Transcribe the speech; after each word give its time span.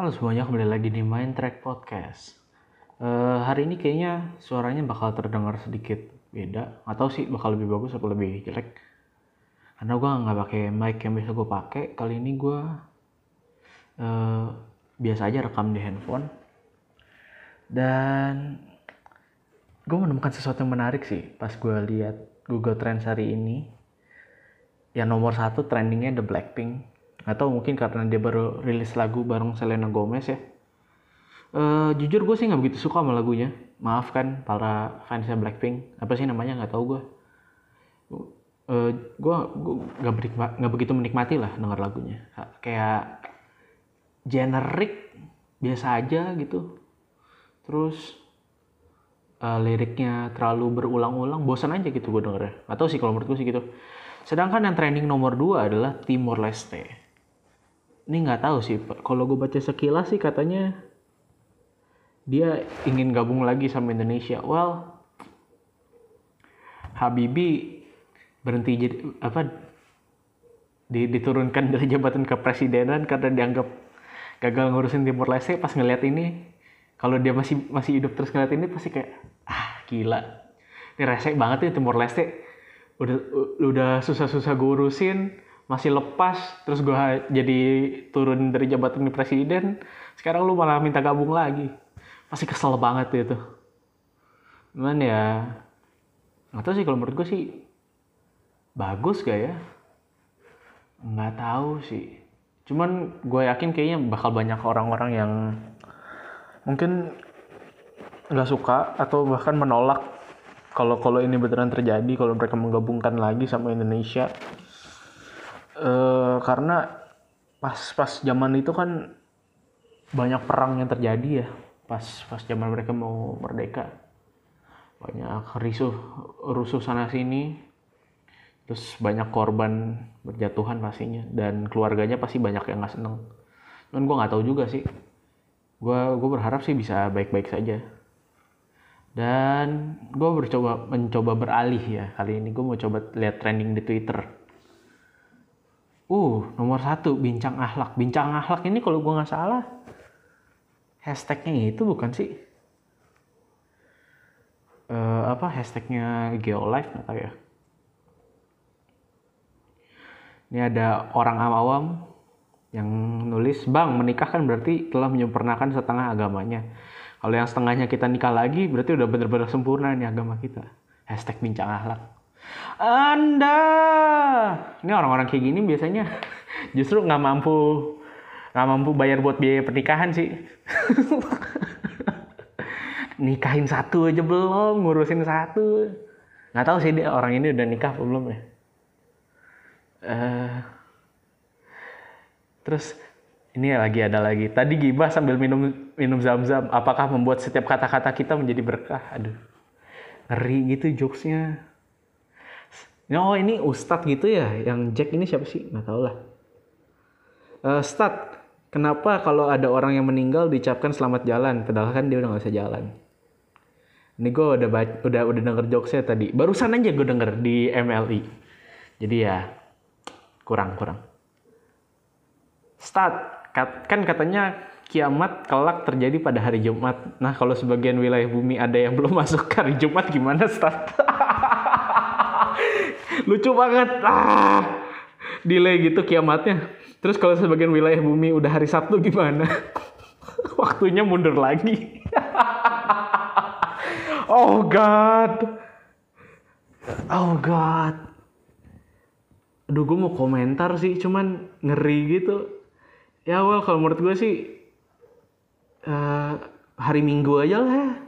Halo 0.00 0.16
semuanya, 0.16 0.48
kembali 0.48 0.64
lagi 0.64 0.88
di 0.88 1.04
Main 1.04 1.36
Track 1.36 1.60
Podcast. 1.60 2.32
Eh, 3.04 3.38
hari 3.44 3.68
ini 3.68 3.76
kayaknya 3.76 4.32
suaranya 4.40 4.80
bakal 4.80 5.12
terdengar 5.12 5.60
sedikit 5.60 6.00
beda. 6.32 6.80
Atau 6.88 7.12
sih 7.12 7.28
bakal 7.28 7.52
lebih 7.52 7.68
bagus 7.68 7.92
atau 7.92 8.08
lebih 8.08 8.40
jelek. 8.40 8.80
Karena 9.76 10.00
gue 10.00 10.08
nggak 10.24 10.38
pakai 10.40 10.62
mic 10.72 11.04
yang 11.04 11.20
biasa 11.20 11.36
gue 11.36 11.48
pakai. 11.52 11.84
Kali 11.92 12.16
ini 12.16 12.32
gue 12.32 12.60
eh, 14.00 14.46
biasa 15.04 15.22
aja 15.28 15.44
rekam 15.44 15.68
di 15.76 15.80
handphone. 15.84 16.32
Dan 17.68 18.56
gue 19.84 19.98
menemukan 20.00 20.32
sesuatu 20.32 20.64
yang 20.64 20.80
menarik 20.80 21.04
sih 21.04 21.28
pas 21.36 21.52
gue 21.52 21.76
lihat 21.92 22.16
Google 22.48 22.80
Trends 22.80 23.04
hari 23.04 23.36
ini. 23.36 23.68
Yang 24.96 25.08
nomor 25.12 25.36
satu 25.36 25.68
trendingnya 25.68 26.16
The 26.16 26.24
Blackpink 26.24 26.89
atau 27.28 27.52
mungkin 27.52 27.76
karena 27.76 28.08
dia 28.08 28.20
baru 28.20 28.64
rilis 28.64 28.96
lagu 28.96 29.24
bareng 29.24 29.56
Selena 29.56 29.88
Gomez 29.92 30.28
ya. 30.28 30.38
Uh, 31.50 31.90
jujur 31.98 32.22
gue 32.22 32.36
sih 32.38 32.46
nggak 32.46 32.60
begitu 32.62 32.78
suka 32.78 33.02
sama 33.02 33.12
lagunya. 33.12 33.52
Maaf 33.80 34.14
kan 34.14 34.46
para 34.46 35.04
fansnya 35.10 35.36
Blackpink. 35.36 35.98
Apa 35.98 36.14
sih 36.16 36.24
namanya? 36.24 36.56
Nggak 36.56 36.72
tahu 36.72 36.84
gue 36.96 37.00
uh, 38.70 38.90
gue 38.94 39.36
nggak 40.00 40.14
nggak 40.62 40.72
begitu 40.72 40.92
menikmati 40.94 41.36
lah 41.36 41.52
denger 41.58 41.80
lagunya. 41.80 42.24
Kayak 42.62 43.26
generik 44.24 45.12
biasa 45.58 46.00
aja 46.00 46.32
gitu. 46.38 46.78
Terus 47.66 48.16
uh, 49.42 49.58
liriknya 49.60 50.32
terlalu 50.32 50.80
berulang-ulang 50.80 51.42
bosan 51.44 51.74
aja 51.74 51.90
gitu 51.90 52.14
gue 52.14 52.22
dengernya. 52.22 52.64
Atau 52.70 52.86
sih 52.86 52.96
kalau 53.02 53.12
menurut 53.12 53.34
gue 53.34 53.38
sih 53.42 53.48
gitu. 53.48 53.60
Sedangkan 54.22 54.62
yang 54.62 54.76
trending 54.76 55.08
nomor 55.08 55.34
2 55.34 55.66
adalah 55.66 55.96
Timor 56.04 56.38
Leste 56.38 56.99
ini 58.08 58.16
nggak 58.24 58.40
tahu 58.44 58.58
sih 58.64 58.76
kalau 59.04 59.26
gue 59.28 59.36
baca 59.36 59.58
sekilas 59.60 60.12
sih 60.14 60.20
katanya 60.20 60.72
dia 62.30 62.62
ingin 62.86 63.10
gabung 63.10 63.42
lagi 63.42 63.66
sama 63.66 63.90
Indonesia. 63.90 64.38
Well 64.44 64.86
Habibi 66.94 67.80
berhenti 68.44 68.76
jadi 68.76 68.96
apa 69.24 69.48
diturunkan 70.90 71.70
dari 71.72 71.86
jabatan 71.86 72.26
kepresidenan 72.26 73.06
karena 73.08 73.30
dianggap 73.32 73.66
gagal 74.42 74.66
ngurusin 74.74 75.06
Timur 75.06 75.26
Leste. 75.26 75.56
Pas 75.56 75.72
ngeliat 75.72 76.04
ini 76.04 76.44
kalau 77.00 77.16
dia 77.16 77.32
masih 77.32 77.66
masih 77.72 77.98
hidup 77.98 78.12
terus 78.14 78.30
ngeliat 78.30 78.52
ini 78.52 78.66
pasti 78.68 78.92
kayak 78.92 79.10
ah 79.48 79.80
gila. 79.88 80.20
Ini 81.00 81.04
resek 81.08 81.34
banget 81.40 81.70
ya 81.70 81.70
Timur 81.72 81.96
Leste. 81.96 82.46
Udah 83.00 83.16
udah 83.64 83.90
susah-susah 84.04 84.52
gue 84.52 84.70
urusin 84.76 85.32
masih 85.70 85.94
lepas 85.94 86.34
terus 86.66 86.82
gue 86.82 86.98
jadi 87.30 87.60
turun 88.10 88.50
dari 88.50 88.66
jabatan 88.66 89.06
di 89.06 89.14
presiden 89.14 89.78
sekarang 90.18 90.42
lu 90.42 90.58
malah 90.58 90.82
minta 90.82 90.98
gabung 90.98 91.30
lagi. 91.30 91.70
Pasti 92.26 92.46
kesel 92.46 92.74
banget 92.74 93.14
itu 93.14 93.38
cuman 94.70 95.02
ya 95.02 95.50
nggak 96.54 96.62
tahu 96.62 96.74
sih 96.78 96.84
kalau 96.86 96.98
menurut 96.98 97.14
gue 97.22 97.26
sih 97.26 97.42
bagus 98.74 99.22
gak 99.26 99.50
ya? 99.50 99.54
Nggak 101.02 101.34
tahu 101.38 101.70
sih. 101.86 102.06
Cuman 102.66 103.18
gue 103.26 103.42
yakin 103.50 103.74
kayaknya 103.74 103.98
bakal 103.98 104.30
banyak 104.30 104.60
orang-orang 104.62 105.10
yang 105.10 105.32
mungkin 106.62 107.10
nggak 108.30 108.46
suka 108.46 108.94
atau 108.94 109.26
bahkan 109.26 109.58
menolak 109.58 110.06
kalau 110.70 111.02
kalau 111.02 111.18
ini 111.18 111.34
beneran 111.34 111.66
terjadi 111.66 112.12
kalau 112.14 112.38
mereka 112.38 112.54
menggabungkan 112.54 113.18
lagi 113.18 113.50
sama 113.50 113.74
Indonesia 113.74 114.30
uh, 115.80 116.36
karena 116.44 117.00
pas 117.60 117.76
pas 117.96 118.12
zaman 118.20 118.52
itu 118.60 118.72
kan 118.72 119.16
banyak 120.12 120.42
perang 120.44 120.80
yang 120.80 120.88
terjadi 120.90 121.30
ya. 121.44 121.48
Pas 121.88 122.04
pas 122.28 122.42
zaman 122.44 122.70
mereka 122.70 122.92
mau 122.92 123.36
merdeka. 123.40 123.88
Banyak 125.00 125.56
risuh 125.58 125.94
rusuh 126.44 126.80
sana 126.84 127.08
sini. 127.08 127.56
Terus 128.68 128.94
banyak 129.02 129.34
korban 129.34 129.98
berjatuhan 130.22 130.78
pastinya. 130.78 131.26
Dan 131.26 131.66
keluarganya 131.66 132.20
pasti 132.20 132.38
banyak 132.38 132.62
yang 132.70 132.78
nggak 132.84 132.94
seneng. 132.94 133.16
Dan 133.90 134.06
gue 134.06 134.14
nggak 134.14 134.30
tahu 134.30 134.42
juga 134.46 134.70
sih. 134.70 134.86
Gue 135.80 136.00
gue 136.20 136.30
berharap 136.30 136.62
sih 136.62 136.76
bisa 136.76 137.10
baik-baik 137.10 137.50
saja. 137.50 137.82
Dan 139.10 139.98
gue 140.14 140.30
mencoba 140.86 141.32
beralih 141.34 141.82
ya 141.82 142.14
kali 142.14 142.38
ini. 142.38 142.54
Gue 142.54 142.62
mau 142.62 142.78
coba 142.78 143.02
lihat 143.18 143.42
trending 143.42 143.74
di 143.74 143.82
Twitter 143.82 144.39
Uh, 146.10 146.42
nomor 146.58 146.82
satu, 146.82 147.14
bincang 147.14 147.54
akhlak. 147.62 147.94
Bincang 147.94 148.34
akhlak 148.34 148.66
ini 148.66 148.82
kalau 148.82 148.98
gue 148.98 149.14
nggak 149.14 149.30
salah, 149.30 149.62
hashtagnya 151.06 151.70
itu 151.70 151.86
bukan 151.86 152.10
sih? 152.10 152.34
Uh, 154.90 155.30
apa 155.30 155.46
hashtagnya 155.46 156.34
Geolife 156.42 156.90
nggak 156.90 157.14
ya. 157.14 157.30
Ini 160.50 160.66
ada 160.66 161.14
orang 161.14 161.38
awam 161.38 161.84
yang 162.74 162.90
nulis, 163.30 163.62
Bang, 163.70 163.94
menikah 163.94 164.26
kan 164.26 164.50
berarti 164.50 164.90
telah 164.90 165.06
menyempurnakan 165.06 165.70
setengah 165.70 166.10
agamanya. 166.10 166.66
Kalau 167.22 167.34
yang 167.38 167.46
setengahnya 167.46 167.86
kita 167.86 168.10
nikah 168.10 168.34
lagi, 168.34 168.66
berarti 168.66 168.98
udah 168.98 169.06
bener-bener 169.06 169.46
sempurna 169.46 169.94
nih 169.94 170.10
agama 170.10 170.42
kita. 170.42 170.66
Hashtag 171.06 171.38
bincang 171.38 171.70
akhlak. 171.70 172.19
Anda, 172.80 173.60
ini 174.80 174.92
orang-orang 174.92 175.28
kayak 175.28 175.44
gini 175.44 175.60
biasanya 175.64 176.08
justru 176.76 177.04
nggak 177.04 177.20
mampu 177.20 177.56
nggak 178.50 178.66
mampu 178.66 178.90
bayar 178.96 179.22
buat 179.22 179.38
biaya 179.38 179.62
pernikahan 179.62 180.10
sih. 180.10 180.32
Nikahin 183.20 183.68
satu 183.68 184.08
aja 184.08 184.24
belum, 184.24 184.80
ngurusin 184.80 185.22
satu. 185.22 185.92
Nggak 186.56 186.66
tahu 186.66 186.78
sih 186.82 186.90
dia 186.96 187.12
orang 187.12 187.36
ini 187.36 187.52
udah 187.52 187.66
nikah 187.68 187.94
belum 187.94 188.32
ya. 188.32 188.38
Uh, 190.00 190.56
terus 192.64 192.96
ini 193.54 193.76
lagi 193.76 194.00
ada 194.02 194.18
lagi. 194.24 194.48
Tadi 194.50 194.74
gibah 194.80 195.12
sambil 195.12 195.36
minum 195.36 195.92
minum 195.94 196.18
zam-zam. 196.18 196.72
Apakah 196.72 197.12
membuat 197.12 197.44
setiap 197.44 197.68
kata-kata 197.68 198.10
kita 198.16 198.34
menjadi 198.34 198.62
berkah? 198.64 199.04
Aduh, 199.14 199.36
ngeri 200.32 200.74
gitu 200.74 201.06
jokesnya. 201.06 201.69
Oh 203.10 203.34
ini 203.34 203.58
Ustadz 203.58 204.06
gitu 204.06 204.30
ya, 204.30 204.54
yang 204.62 204.94
Jack 204.94 205.10
ini 205.10 205.26
siapa 205.26 205.42
sih? 205.42 205.66
Nggak 205.66 205.82
tahu 205.82 206.00
lah. 206.06 206.14
Uh, 207.60 207.82
kenapa 208.70 209.20
kalau 209.26 209.50
ada 209.50 209.66
orang 209.66 209.98
yang 209.98 210.06
meninggal 210.06 210.46
diucapkan 210.46 210.94
selamat 210.94 211.26
jalan, 211.26 211.66
padahal 211.66 211.90
kan 211.90 212.06
dia 212.06 212.22
udah 212.22 212.28
nggak 212.30 212.42
bisa 212.46 212.54
jalan? 212.54 212.94
Ini 214.20 214.28
gue 214.30 214.46
udah 214.62 214.68
udah 215.02 215.22
udah 215.26 215.42
denger 215.42 215.66
jokesnya 215.72 216.06
tadi. 216.06 216.30
Barusan 216.30 216.76
aja 216.76 216.92
gue 216.92 217.06
denger 217.08 217.30
di 217.40 217.72
MLI. 217.72 218.20
Jadi 219.00 219.16
ya 219.16 219.48
kurang 220.44 220.76
kurang. 220.76 221.00
Start 222.76 223.48
kan 223.88 224.06
katanya 224.06 224.70
kiamat 224.86 225.48
kelak 225.48 225.88
terjadi 225.88 226.20
pada 226.20 226.38
hari 226.38 226.60
Jumat. 226.60 227.16
Nah 227.16 227.32
kalau 227.32 227.56
sebagian 227.56 227.96
wilayah 227.96 228.28
bumi 228.28 228.60
ada 228.60 228.76
yang 228.76 228.92
belum 228.92 229.16
masuk 229.24 229.48
hari 229.50 229.74
Jumat 229.80 230.12
gimana 230.12 230.46
start? 230.46 230.94
Lucu 233.30 233.50
banget. 233.54 234.02
Ah. 234.02 234.82
Delay 235.46 235.86
gitu 235.86 236.02
kiamatnya. 236.02 236.66
Terus 236.98 237.14
kalau 237.16 237.38
sebagian 237.38 237.70
wilayah 237.70 238.02
bumi 238.02 238.34
udah 238.34 238.50
hari 238.50 238.66
Sabtu 238.66 238.98
gimana? 238.98 239.46
Waktunya 240.60 241.06
mundur 241.06 241.38
lagi. 241.38 242.02
Oh 244.30 244.62
god. 244.62 245.58
Oh 247.10 247.34
god. 247.42 247.98
Aduh 249.66 249.82
gue 249.82 249.98
mau 249.98 250.14
komentar 250.14 250.70
sih 250.78 250.94
cuman 251.02 251.50
ngeri 251.66 252.06
gitu. 252.06 252.46
Ya 253.26 253.42
well 253.42 253.66
kalau 253.66 253.82
menurut 253.82 253.98
gue 253.98 254.14
sih 254.14 254.34
uh, 255.82 256.38
hari 256.78 257.02
minggu 257.02 257.42
aja 257.42 257.58
lah 257.58 257.98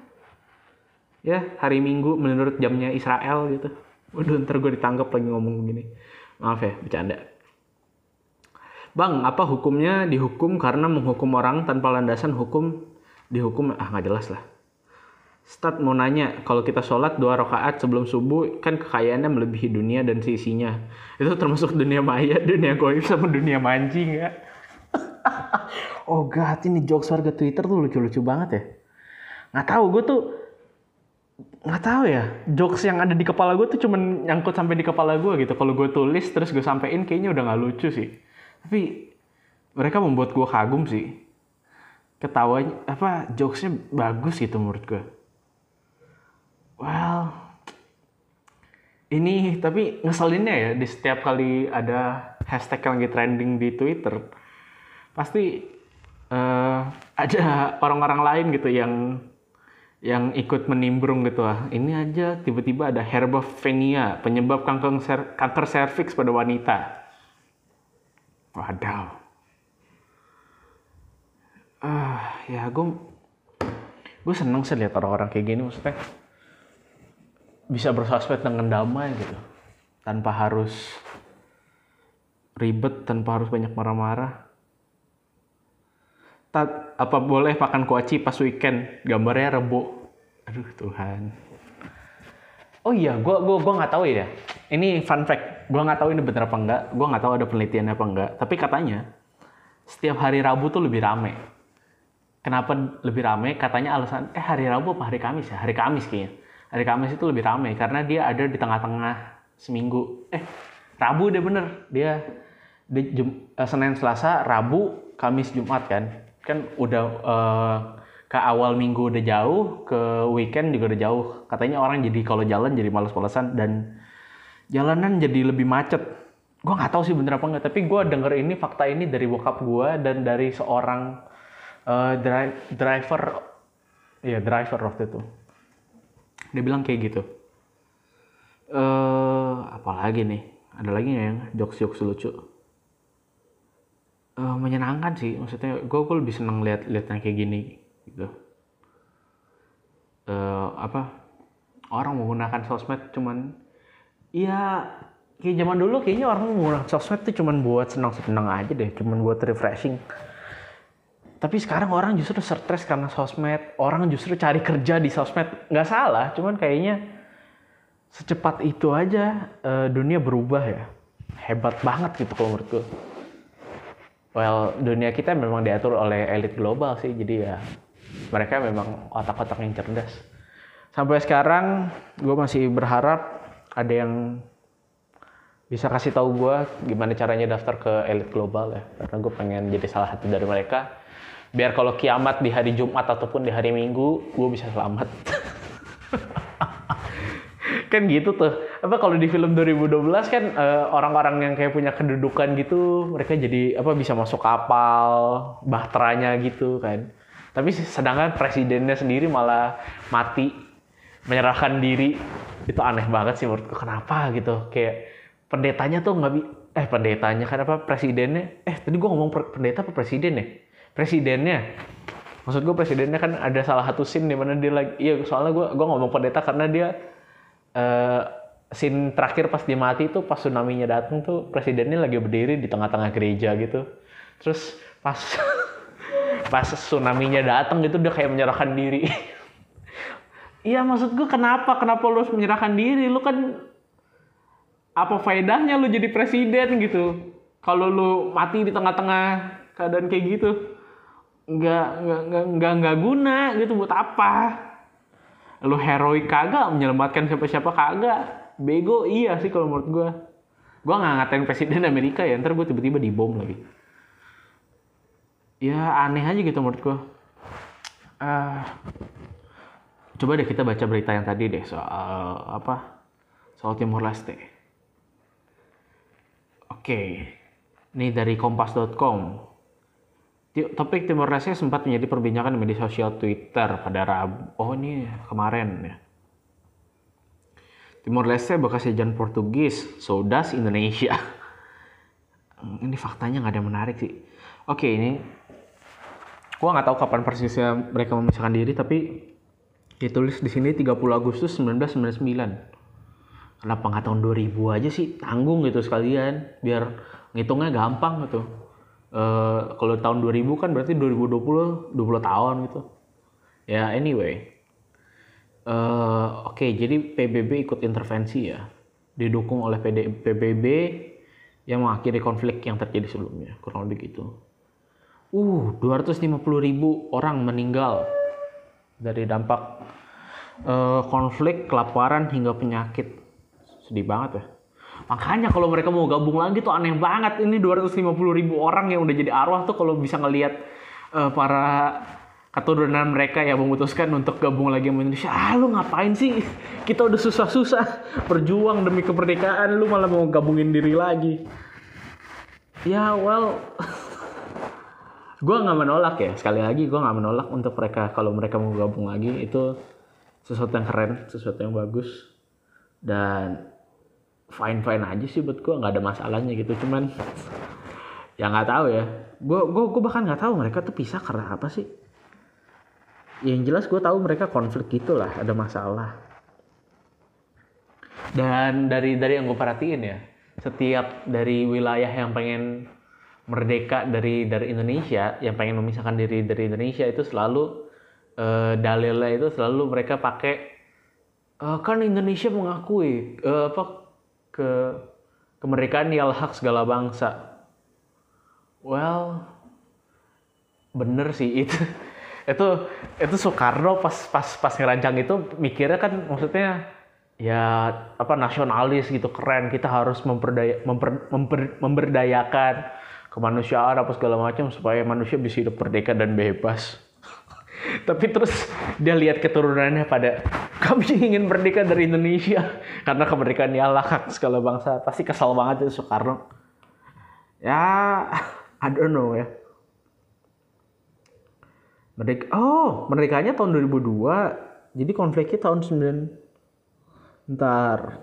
ya 1.22 1.38
hari 1.62 1.78
minggu 1.78 2.18
menurut 2.18 2.58
jamnya 2.58 2.90
Israel 2.90 3.46
gitu 3.54 3.70
Waduh 4.12 4.44
ntar 4.44 4.60
gue 4.60 4.76
ditangkap 4.76 5.08
lagi 5.08 5.26
ngomong 5.28 5.54
begini. 5.64 5.84
Maaf 6.40 6.60
ya, 6.60 6.72
bercanda. 6.80 7.16
Bang, 8.92 9.24
apa 9.24 9.48
hukumnya 9.48 10.04
dihukum 10.04 10.60
karena 10.60 10.84
menghukum 10.84 11.32
orang 11.32 11.64
tanpa 11.64 11.88
landasan 11.88 12.36
hukum 12.36 12.84
dihukum? 13.32 13.72
Ah 13.72 13.88
nggak 13.88 14.04
jelas 14.04 14.28
lah. 14.28 14.44
Start 15.42 15.80
mau 15.80 15.96
nanya, 15.96 16.44
kalau 16.44 16.62
kita 16.62 16.84
sholat 16.84 17.18
dua 17.18 17.40
rakaat 17.40 17.80
sebelum 17.80 18.06
subuh, 18.06 18.60
kan 18.62 18.78
kekayaannya 18.78 19.26
melebihi 19.32 19.72
dunia 19.72 20.04
dan 20.04 20.20
sisinya. 20.20 20.76
Itu 21.18 21.34
termasuk 21.34 21.74
dunia 21.74 22.04
maya, 22.04 22.38
dunia 22.38 22.76
goib, 22.78 23.02
sama 23.02 23.26
dunia 23.26 23.58
mancing 23.58 24.22
ya. 24.22 24.28
oh 26.12 26.28
god, 26.28 26.60
ini 26.68 26.84
jokes 26.84 27.10
warga 27.10 27.32
Twitter 27.32 27.64
tuh 27.64 27.78
lucu-lucu 27.80 28.20
banget 28.20 28.48
ya. 28.52 28.62
Nggak 29.56 29.66
tahu, 29.72 29.84
gue 29.98 30.02
tuh 30.04 30.20
nggak 31.62 31.82
tahu 31.82 32.04
ya. 32.10 32.24
Jokes 32.50 32.82
yang 32.82 32.98
ada 32.98 33.14
di 33.14 33.22
kepala 33.22 33.54
gue 33.54 33.66
tuh 33.70 33.80
cuman 33.86 34.26
nyangkut 34.26 34.54
sampai 34.54 34.74
di 34.74 34.84
kepala 34.86 35.18
gue 35.18 35.46
gitu. 35.46 35.54
Kalau 35.54 35.72
gue 35.72 35.88
tulis 35.94 36.26
terus 36.30 36.50
gue 36.50 36.62
sampein 36.62 37.06
kayaknya 37.06 37.30
udah 37.30 37.42
nggak 37.46 37.60
lucu 37.60 37.88
sih. 37.90 38.08
Tapi 38.66 39.10
mereka 39.78 40.02
membuat 40.02 40.34
gue 40.34 40.46
kagum 40.46 40.84
sih. 40.90 41.16
Ketawanya 42.18 42.74
apa 42.86 43.30
jokesnya 43.34 43.74
bagus 43.90 44.38
gitu 44.38 44.58
menurut 44.58 44.86
gue 44.86 45.02
well 46.82 47.30
ini 49.14 49.62
tapi 49.62 50.02
ngeselinnya 50.02 50.54
ya 50.58 50.70
di 50.74 50.86
setiap 50.90 51.22
kali 51.22 51.70
ada 51.70 52.34
hashtag 52.42 52.82
yang 52.82 52.94
lagi 52.98 53.08
trending 53.14 53.50
di 53.62 53.68
Twitter 53.78 54.18
pasti 55.14 55.62
uh, 56.32 56.80
ada 57.14 57.76
orang-orang 57.78 58.20
lain 58.26 58.46
gitu 58.56 58.68
yang 58.72 59.22
yang 60.02 60.34
ikut 60.34 60.66
menimbrung 60.66 61.22
gitu 61.22 61.46
lah. 61.46 61.70
Ini 61.70 62.10
aja 62.10 62.34
tiba-tiba 62.42 62.90
ada 62.90 63.06
herbovenia, 63.06 64.18
penyebab 64.18 64.66
kanker 64.66 64.98
ser 64.98 65.38
kanker 65.38 65.64
serviks 65.70 66.18
pada 66.18 66.34
wanita. 66.34 66.78
Wadaw. 68.52 69.22
Ah, 71.82 72.42
ya 72.50 72.66
gue 72.66 72.94
gue 74.22 74.34
seneng 74.34 74.62
sih 74.62 74.78
lihat 74.78 74.94
orang-orang 74.94 75.30
kayak 75.30 75.46
gini 75.50 75.66
maksudnya 75.66 75.98
bisa 77.66 77.90
bersosmed 77.90 78.38
dengan 78.38 78.70
damai 78.70 79.10
gitu 79.18 79.34
tanpa 80.06 80.30
harus 80.30 80.70
ribet 82.54 83.02
tanpa 83.02 83.42
harus 83.42 83.50
banyak 83.50 83.74
marah-marah 83.74 84.46
Tat, 86.52 86.68
apa 87.00 87.16
boleh 87.16 87.56
makan 87.56 87.88
kuaci 87.88 88.20
pas 88.20 88.36
weekend? 88.44 89.00
Gambarnya 89.08 89.56
rebo 89.56 90.12
aduh 90.44 90.68
Tuhan. 90.76 91.32
Oh 92.84 92.92
iya 92.92 93.16
gue 93.16 93.36
gua 93.40 93.56
gua 93.56 93.72
nggak 93.80 93.92
tahu 93.96 94.04
ya. 94.04 94.28
Ini 94.68 95.00
fun 95.08 95.24
fact. 95.24 95.72
Gue 95.72 95.80
nggak 95.80 95.96
tahu 95.96 96.12
ini 96.12 96.20
bener 96.20 96.44
apa 96.44 96.56
enggak 96.60 96.82
gue 96.92 97.06
nggak 97.08 97.22
tahu 97.24 97.32
ada 97.40 97.46
penelitiannya 97.48 97.94
apa 97.96 98.04
enggak 98.04 98.30
tapi 98.36 98.54
katanya 98.60 98.98
setiap 99.88 100.20
hari 100.20 100.44
Rabu 100.44 100.68
tuh 100.68 100.84
lebih 100.84 101.00
rame. 101.00 101.32
Kenapa 102.44 102.76
lebih 103.00 103.22
rame? 103.24 103.56
Katanya 103.56 103.96
alasan 103.96 104.28
eh 104.36 104.44
hari 104.44 104.68
Rabu 104.68 104.92
apa 104.92 105.08
hari 105.08 105.16
Kamis 105.24 105.48
ya? 105.48 105.56
Hari 105.56 105.72
Kamis 105.72 106.04
kayaknya. 106.04 106.36
Hari 106.68 106.84
Kamis 106.84 107.10
itu 107.16 107.24
lebih 107.24 107.48
ramai 107.48 107.72
karena 107.80 108.04
dia 108.04 108.28
ada 108.28 108.44
di 108.44 108.60
tengah-tengah 108.60 109.14
seminggu. 109.56 110.28
Eh, 110.28 110.44
Rabu 111.00 111.32
deh 111.32 111.40
bener. 111.40 111.88
Dia 111.88 112.20
di 112.92 113.12
Jum, 113.16 113.48
uh, 113.56 113.64
Senin, 113.64 113.96
Selasa, 113.96 114.44
Rabu, 114.44 115.12
Kamis, 115.16 115.48
Jumat 115.56 115.88
kan. 115.88 116.21
Kan 116.42 116.66
udah 116.74 117.04
uh, 117.22 117.76
ke 118.26 118.38
awal 118.38 118.74
minggu 118.74 119.12
udah 119.12 119.22
jauh, 119.22 119.86
ke 119.86 120.00
weekend 120.32 120.74
juga 120.74 120.92
udah 120.92 121.00
jauh. 121.00 121.24
Katanya 121.46 121.78
orang 121.78 122.02
jadi 122.02 122.20
kalau 122.26 122.42
jalan 122.42 122.74
jadi 122.74 122.90
males-malesan 122.90 123.54
dan 123.54 124.00
jalanan 124.72 125.22
jadi 125.22 125.54
lebih 125.54 125.68
macet. 125.68 126.02
Gue 126.62 126.74
nggak 126.74 126.94
tahu 126.94 127.02
sih 127.02 127.14
bener 127.14 127.36
apa 127.38 127.46
nggak, 127.46 127.64
tapi 127.66 127.86
gue 127.90 128.00
denger 128.06 128.32
ini 128.38 128.54
fakta 128.54 128.86
ini 128.86 129.10
dari 129.10 129.26
bokap 129.26 129.66
gue 129.66 129.88
dan 129.98 130.22
dari 130.22 130.54
seorang 130.54 131.18
uh, 131.86 132.14
dri 132.22 132.54
driver, 132.72 133.22
ya 134.22 134.38
driver 134.38 134.80
waktu 134.86 135.02
itu. 135.10 135.20
Dia 136.54 136.62
bilang 136.62 136.86
kayak 136.86 136.98
gitu. 137.10 137.22
Eh 138.70 138.78
uh, 138.78 139.76
apalagi 139.76 140.22
nih? 140.22 140.42
Ada 140.72 140.88
lagi 140.88 141.08
nggak 141.12 141.26
yang 141.28 141.38
jokes 141.52 141.76
jokes 141.84 142.00
lucu 142.00 142.51
uh, 144.38 144.56
menyenangkan 144.56 145.12
sih. 145.16 145.36
Maksudnya 145.36 145.82
gue 145.82 146.00
gue 146.04 146.16
lebih 146.16 146.34
seneng 146.34 146.64
lihat 146.64 146.88
lihat 146.88 147.06
yang 147.08 147.20
kayak 147.20 147.36
gini 147.36 147.60
gitu. 148.08 148.28
Uh, 150.22 150.70
apa 150.78 151.10
orang 151.90 152.14
menggunakan 152.14 152.62
sosmed 152.70 153.10
cuman 153.10 153.50
ya 154.30 154.86
kayak 155.42 155.58
zaman 155.58 155.76
dulu 155.82 155.98
kayaknya 156.06 156.30
orang 156.30 156.46
menggunakan 156.54 156.86
sosmed 156.86 157.26
tuh 157.26 157.34
cuman 157.42 157.58
buat 157.66 157.90
senang 157.90 158.14
senang 158.14 158.46
aja 158.46 158.72
deh 158.72 158.90
cuman 158.94 159.20
buat 159.20 159.42
refreshing. 159.42 159.98
Tapi 161.42 161.58
sekarang 161.58 161.90
orang 161.90 162.14
justru 162.14 162.38
stres 162.38 162.86
karena 162.86 163.10
sosmed. 163.10 163.74
Orang 163.74 164.06
justru 164.06 164.38
cari 164.38 164.62
kerja 164.62 165.02
di 165.02 165.10
sosmed. 165.10 165.50
Nggak 165.74 165.88
salah 165.90 166.30
cuman 166.38 166.54
kayaknya 166.54 167.02
secepat 168.14 168.62
itu 168.62 168.94
aja 168.94 169.50
uh, 169.66 169.90
dunia 169.90 170.22
berubah 170.22 170.62
ya. 170.62 170.86
Hebat 171.42 171.82
banget 171.82 172.22
gitu 172.22 172.38
kalau 172.38 172.54
menurut 172.54 172.68
gue 172.70 172.84
well 174.32 174.72
dunia 174.80 175.12
kita 175.12 175.36
memang 175.36 175.64
diatur 175.64 175.96
oleh 175.96 176.28
elit 176.32 176.56
global 176.56 176.96
sih 177.00 177.12
jadi 177.12 177.34
ya 177.36 177.56
mereka 178.32 178.60
memang 178.60 179.12
otak-otak 179.12 179.60
yang 179.60 179.72
cerdas. 179.76 180.12
Sampai 180.92 181.20
sekarang 181.24 181.88
gue 182.20 182.36
masih 182.36 182.68
berharap 182.68 183.40
ada 183.72 183.92
yang 183.92 184.40
bisa 185.72 185.88
kasih 185.88 186.12
tahu 186.12 186.36
gue 186.36 186.56
gimana 186.92 187.16
caranya 187.16 187.56
daftar 187.56 187.80
ke 187.80 187.92
elit 188.12 188.28
global 188.28 188.76
ya. 188.76 188.84
Karena 189.00 189.16
gue 189.20 189.32
pengen 189.32 189.62
jadi 189.72 189.86
salah 189.88 190.12
satu 190.12 190.28
dari 190.28 190.44
mereka. 190.44 191.00
Biar 191.52 191.76
kalau 191.76 191.96
kiamat 191.96 192.40
di 192.40 192.48
hari 192.48 192.72
Jumat 192.72 193.04
ataupun 193.08 193.44
di 193.44 193.52
hari 193.52 193.72
Minggu 193.72 194.32
gue 194.32 194.48
bisa 194.52 194.68
selamat 194.72 195.08
kan 197.92 198.08
gitu 198.08 198.32
tuh. 198.32 198.64
Apa 198.80 198.96
kalau 198.96 199.20
di 199.20 199.28
film 199.28 199.52
2012 199.52 200.00
kan 200.32 200.44
uh, 200.56 200.88
orang-orang 200.88 201.44
yang 201.44 201.52
kayak 201.52 201.76
punya 201.76 201.92
kedudukan 201.92 202.56
gitu 202.56 203.12
mereka 203.12 203.36
jadi 203.36 203.76
apa 203.76 203.92
bisa 203.92 204.16
masuk 204.16 204.40
kapal 204.40 205.04
bahteranya 205.68 206.40
gitu 206.40 206.80
kan. 206.80 207.12
Tapi 207.52 207.68
sedangkan 207.68 208.32
presidennya 208.40 208.96
sendiri 208.96 209.28
malah 209.28 209.76
mati 210.08 210.48
menyerahkan 211.28 211.84
diri. 211.84 212.16
Itu 212.64 212.80
aneh 212.80 213.04
banget 213.12 213.36
sih 213.36 213.44
menurutku. 213.44 213.76
Kenapa 213.76 214.32
gitu? 214.32 214.72
Kayak 214.72 215.12
pendetanya 215.52 216.00
tuh 216.00 216.16
nggak 216.16 216.32
eh 216.72 216.86
pendetanya 216.88 217.44
kan 217.44 217.68
apa 217.68 217.84
presidennya? 217.84 218.64
Eh 218.64 218.76
tadi 218.80 218.96
gue 218.96 219.08
ngomong 219.12 219.28
pendeta 219.52 219.84
apa 219.84 219.92
presiden 219.92 220.40
ya? 220.40 220.44
Presidennya. 220.96 221.76
Maksud 222.48 222.64
gue 222.64 222.74
presidennya 222.74 223.20
kan 223.20 223.36
ada 223.36 223.60
salah 223.62 223.84
satu 223.86 224.02
scene 224.02 224.26
di 224.26 224.34
mana 224.34 224.56
dia 224.56 224.72
lagi 224.72 224.98
iya 224.98 225.20
soalnya 225.22 225.52
gue 225.54 225.66
gue 225.78 225.86
ngomong 225.86 226.10
pendeta 226.10 226.42
karena 226.42 226.66
dia 226.66 227.11
uh, 227.76 228.22
scene 228.72 229.12
terakhir 229.12 229.52
pas 229.52 229.62
dia 229.64 229.76
mati 229.76 230.08
itu 230.08 230.24
pas 230.24 230.40
tsunami-nya 230.40 230.88
datang 230.88 231.20
tuh 231.20 231.48
presidennya 231.52 232.00
lagi 232.00 232.16
berdiri 232.16 232.56
di 232.56 232.68
tengah-tengah 232.68 233.10
gereja 233.12 233.52
gitu. 233.56 233.84
Terus 234.40 234.76
pas 235.04 235.18
pas 236.52 236.66
tsunami-nya 236.66 237.44
datang 237.44 237.84
gitu 237.84 238.00
dia 238.00 238.12
kayak 238.12 238.32
menyerahkan 238.32 238.72
diri. 238.72 239.04
Iya 240.62 240.86
maksud 240.86 241.18
gue 241.18 241.26
kenapa? 241.26 241.74
Kenapa 241.82 242.06
lu 242.06 242.22
harus 242.22 242.30
menyerahkan 242.30 242.78
diri? 242.78 243.10
Lu 243.10 243.18
kan 243.18 243.66
apa 244.94 245.18
faedahnya 245.18 245.74
lu 245.74 245.90
jadi 245.90 246.06
presiden 246.14 246.78
gitu? 246.78 247.34
Kalau 247.66 247.90
lu 247.90 248.30
mati 248.30 248.62
di 248.62 248.70
tengah-tengah 248.70 249.58
keadaan 249.74 250.06
kayak 250.06 250.38
gitu 250.38 250.50
nggak 251.42 251.86
nggak 252.06 252.22
nggak 252.54 252.72
nggak 252.78 252.96
guna 253.02 253.38
gitu 253.58 253.72
buat 253.74 253.90
apa 253.90 254.34
lu 255.62 255.78
heroik 255.78 256.26
kagak? 256.26 256.70
Menyelamatkan 256.74 257.30
siapa-siapa 257.30 257.70
kagak? 257.72 258.20
Bego 258.60 259.08
iya 259.08 259.38
sih 259.40 259.48
kalau 259.48 259.66
menurut 259.66 259.88
gue 259.88 260.08
gue 260.82 260.94
nggak 260.98 261.14
ngatain 261.22 261.44
presiden 261.46 261.86
Amerika 261.86 262.26
ya 262.26 262.34
ntar 262.38 262.58
gue 262.58 262.66
tiba-tiba 262.66 262.98
dibom 262.98 263.38
lagi. 263.38 263.56
Ya 265.62 266.06
aneh 266.06 266.26
aja 266.26 266.40
gitu 266.42 266.58
menurut 266.58 266.82
gue 266.82 266.96
uh, 268.22 268.58
coba 270.18 270.38
deh 270.38 270.46
kita 270.46 270.62
baca 270.62 270.84
berita 270.86 271.10
yang 271.10 271.26
tadi 271.26 271.50
deh 271.50 271.64
soal 271.66 272.46
apa 272.50 273.02
soal 273.58 273.74
Timor 273.74 274.02
Leste. 274.02 274.38
Oke 276.70 276.82
okay. 276.82 277.06
ini 277.94 278.10
dari 278.14 278.34
kompas.com 278.38 279.51
Topik 280.52 281.08
Timor 281.08 281.32
Leste 281.32 281.56
sempat 281.56 281.88
menjadi 281.88 282.12
perbincangan 282.12 282.52
di 282.52 282.60
media 282.60 282.84
sosial 282.84 283.16
Twitter 283.16 283.72
pada 283.80 284.04
Rabu. 284.04 284.52
Oh 284.60 284.76
ini 284.76 285.08
kemarin 285.24 285.68
ya. 285.80 285.96
Timor 288.04 288.28
Leste 288.28 288.60
bekas 288.60 288.84
jajahan 288.84 289.16
Portugis, 289.16 289.80
Sodas 289.96 290.52
Indonesia. 290.52 291.16
ini 292.84 292.92
faktanya 293.00 293.40
nggak 293.40 293.48
ada 293.48 293.58
yang 293.64 293.68
menarik 293.72 293.96
sih. 293.96 294.12
Oke 294.68 294.92
ini, 294.92 295.16
gua 296.60 296.76
nggak 296.76 296.84
tahu 296.84 296.96
kapan 297.00 297.24
persisnya 297.24 297.72
mereka 297.72 298.12
memisahkan 298.12 298.52
diri, 298.52 298.76
tapi 298.76 299.24
ditulis 299.96 300.44
di 300.44 300.52
sini 300.52 300.76
30 300.76 300.84
Agustus 301.16 301.56
1999. 301.56 303.64
Kenapa 303.64 303.84
nggak 303.88 304.04
tahun 304.04 304.20
2000 304.20 304.52
aja 304.68 304.92
sih? 304.92 305.16
Tanggung 305.16 305.64
gitu 305.64 305.80
sekalian, 305.80 306.60
biar 306.60 306.92
ngitungnya 307.32 307.72
gampang 307.72 308.28
gitu 308.28 308.61
uh, 309.12 309.76
kalau 309.76 309.94
tahun 310.00 310.24
2000 310.24 310.60
kan 310.60 310.70
berarti 310.72 310.92
2020 310.96 311.94
20 311.94 312.28
tahun 312.28 312.54
gitu. 312.68 312.80
Ya 313.68 313.92
anyway. 313.92 314.50
Uh, 315.62 316.50
oke 316.50 316.58
okay, 316.58 316.74
jadi 316.74 317.14
PBB 317.14 317.68
ikut 317.68 317.80
intervensi 317.86 318.50
ya. 318.50 318.66
Didukung 319.14 319.62
oleh 319.62 319.78
PD, 319.78 320.08
PBB 320.24 320.66
yang 321.68 321.86
mengakhiri 321.86 322.18
konflik 322.18 322.64
yang 322.66 322.80
terjadi 322.80 323.06
sebelumnya 323.06 323.54
kurang 323.62 323.86
lebih 323.86 324.10
gitu. 324.10 324.34
Uh 325.32 325.72
250 325.78 326.42
ribu 326.58 327.08
orang 327.14 327.46
meninggal 327.46 328.04
dari 328.98 329.24
dampak 329.24 329.80
uh, 330.66 331.06
konflik 331.06 331.70
kelaparan 331.70 332.26
hingga 332.32 332.52
penyakit. 332.58 333.22
Sedih 333.86 334.04
banget 334.08 334.42
ya 334.42 334.44
Makanya 335.10 335.48
kalau 335.50 335.70
mereka 335.70 335.90
mau 335.90 336.06
gabung 336.06 336.38
lagi 336.38 336.62
tuh 336.62 336.74
aneh 336.74 336.94
banget. 336.94 337.42
Ini 337.42 337.58
250 337.58 338.02
ribu 338.38 338.60
orang 338.62 338.92
yang 338.94 339.02
udah 339.02 339.14
jadi 339.14 339.30
arwah 339.32 339.66
tuh 339.66 339.74
kalau 339.74 339.98
bisa 339.98 340.18
ngelihat 340.18 340.52
eh, 341.14 341.30
para 341.34 341.98
keturunan 342.52 343.16
mereka 343.16 343.40
yang 343.40 343.64
memutuskan 343.64 344.12
untuk 344.12 344.36
gabung 344.36 344.68
lagi 344.68 344.92
sama 344.92 345.00
Indonesia. 345.08 345.32
Ah, 345.32 345.56
lu 345.56 345.72
ngapain 345.72 346.12
sih? 346.12 346.44
Kita 346.84 347.08
udah 347.08 347.16
susah-susah 347.16 347.84
berjuang 348.28 348.84
demi 348.84 349.00
kemerdekaan, 349.00 349.72
lu 349.80 349.88
malah 349.88 350.04
mau 350.04 350.20
gabungin 350.28 350.68
diri 350.68 350.92
lagi. 350.92 351.40
Ya, 352.84 353.16
well, 353.16 353.56
gue 355.46 355.56
nggak 355.64 355.78
menolak 355.80 356.20
ya. 356.20 356.36
Sekali 356.36 356.60
lagi, 356.60 356.92
gue 356.92 357.00
nggak 357.00 357.16
menolak 357.16 357.48
untuk 357.48 357.72
mereka 357.72 358.12
kalau 358.12 358.36
mereka 358.36 358.60
mau 358.60 358.76
gabung 358.76 359.08
lagi 359.08 359.32
itu 359.40 359.80
sesuatu 360.44 360.76
yang 360.76 360.84
keren, 360.84 361.24
sesuatu 361.32 361.64
yang 361.64 361.72
bagus 361.72 362.36
dan 363.00 363.71
fine 364.52 364.84
fine 364.84 365.02
aja 365.02 365.26
sih 365.26 365.40
buat 365.40 365.64
gue 365.64 365.74
nggak 365.74 365.98
ada 365.98 366.02
masalahnya 366.04 366.52
gitu. 366.52 366.76
Cuman 366.84 367.08
ya 368.36 368.52
nggak 368.52 368.68
tahu 368.68 368.86
ya. 368.92 369.04
Gue 369.40 369.60
gue 369.66 369.84
gue 369.90 370.02
bahkan 370.04 370.22
nggak 370.28 370.44
tahu 370.44 370.52
mereka 370.60 370.84
tuh 370.84 370.94
pisah 370.94 371.18
karena 371.18 371.56
apa 371.56 371.72
sih 371.72 371.88
yang 373.42 373.66
jelas 373.66 373.90
gue 373.90 373.98
tahu 373.98 374.22
mereka 374.22 374.46
konflik 374.48 375.02
gitulah 375.02 375.30
ada 375.34 375.50
masalah 375.50 376.14
dan 378.32 378.86
dari 378.86 379.18
dari 379.18 379.36
yang 379.38 379.50
gue 379.50 379.58
perhatiin 379.58 380.02
ya 380.02 380.18
setiap 380.62 381.26
dari 381.26 381.66
wilayah 381.66 382.08
yang 382.08 382.30
pengen 382.30 382.86
merdeka 383.50 384.06
dari 384.06 384.46
dari 384.46 384.70
Indonesia 384.70 385.36
yang 385.42 385.58
pengen 385.58 385.82
memisahkan 385.82 386.14
diri 386.14 386.46
dari 386.46 386.70
Indonesia 386.70 387.02
itu 387.02 387.26
selalu 387.26 387.90
uh, 388.38 388.78
dalilnya 388.78 389.30
itu 389.34 389.50
selalu 389.50 389.90
mereka 389.90 390.22
pakai 390.22 390.70
uh, 391.58 391.82
kan 391.82 391.98
Indonesia 392.00 392.48
mengakui 392.48 393.42
uh, 393.42 393.74
apa 393.74 394.01
ke 394.52 394.94
kemerdekaan 395.58 396.12
ya 396.12 396.28
hak 396.30 396.52
segala 396.54 396.84
bangsa. 396.86 397.58
Well 398.84 399.48
bener 400.92 401.32
sih 401.32 401.48
itu 401.64 401.78
itu 402.44 402.66
itu 403.16 403.36
Soekarno 403.40 403.96
pas 404.02 404.28
pas 404.28 404.44
pas 404.60 404.74
ngerancang 404.76 405.16
itu 405.16 405.34
mikirnya 405.56 405.96
kan 405.96 406.28
maksudnya 406.28 406.84
ya 407.40 407.88
apa 408.20 408.34
nasionalis 408.36 409.08
gitu 409.08 409.32
keren 409.32 409.72
kita 409.72 409.88
harus 409.88 410.20
memperdaya 410.28 410.84
memper, 410.84 411.32
memper, 411.32 411.60
memberdayakan 411.80 412.86
kemanusiaan 413.32 413.96
apa 413.96 414.12
segala 414.12 414.36
macam 414.36 414.68
supaya 414.68 415.00
manusia 415.02 415.40
bisa 415.40 415.64
hidup 415.64 415.80
merdeka 415.80 416.12
dan 416.12 416.36
bebas. 416.36 417.00
Tapi 418.08 418.28
terus 418.28 418.52
dia 419.00 419.16
lihat 419.16 419.40
keturunannya 419.40 420.04
pada 420.04 420.44
kami 420.82 421.06
ingin 421.30 421.46
merdeka 421.46 421.86
dari 421.86 422.10
Indonesia 422.10 422.82
karena 423.06 423.22
kemerdekaan 423.22 423.72
ialah 423.78 424.02
hak 424.02 424.34
segala 424.34 424.58
bangsa 424.58 424.98
pasti 425.06 425.22
kesal 425.22 425.54
banget 425.54 425.86
itu 425.86 426.02
Soekarno 426.02 426.50
ya 427.62 428.26
I 428.84 428.90
don't 428.90 429.14
know 429.14 429.38
ya 429.38 429.46
Merdeka, 432.12 432.52
oh, 432.52 433.08
merdekanya 433.08 433.56
tahun 433.56 433.72
2002. 433.88 435.00
Jadi 435.00 435.12
konfliknya 435.16 435.58
tahun 435.64 435.80
9 437.48 437.56
Ntar. 437.56 438.20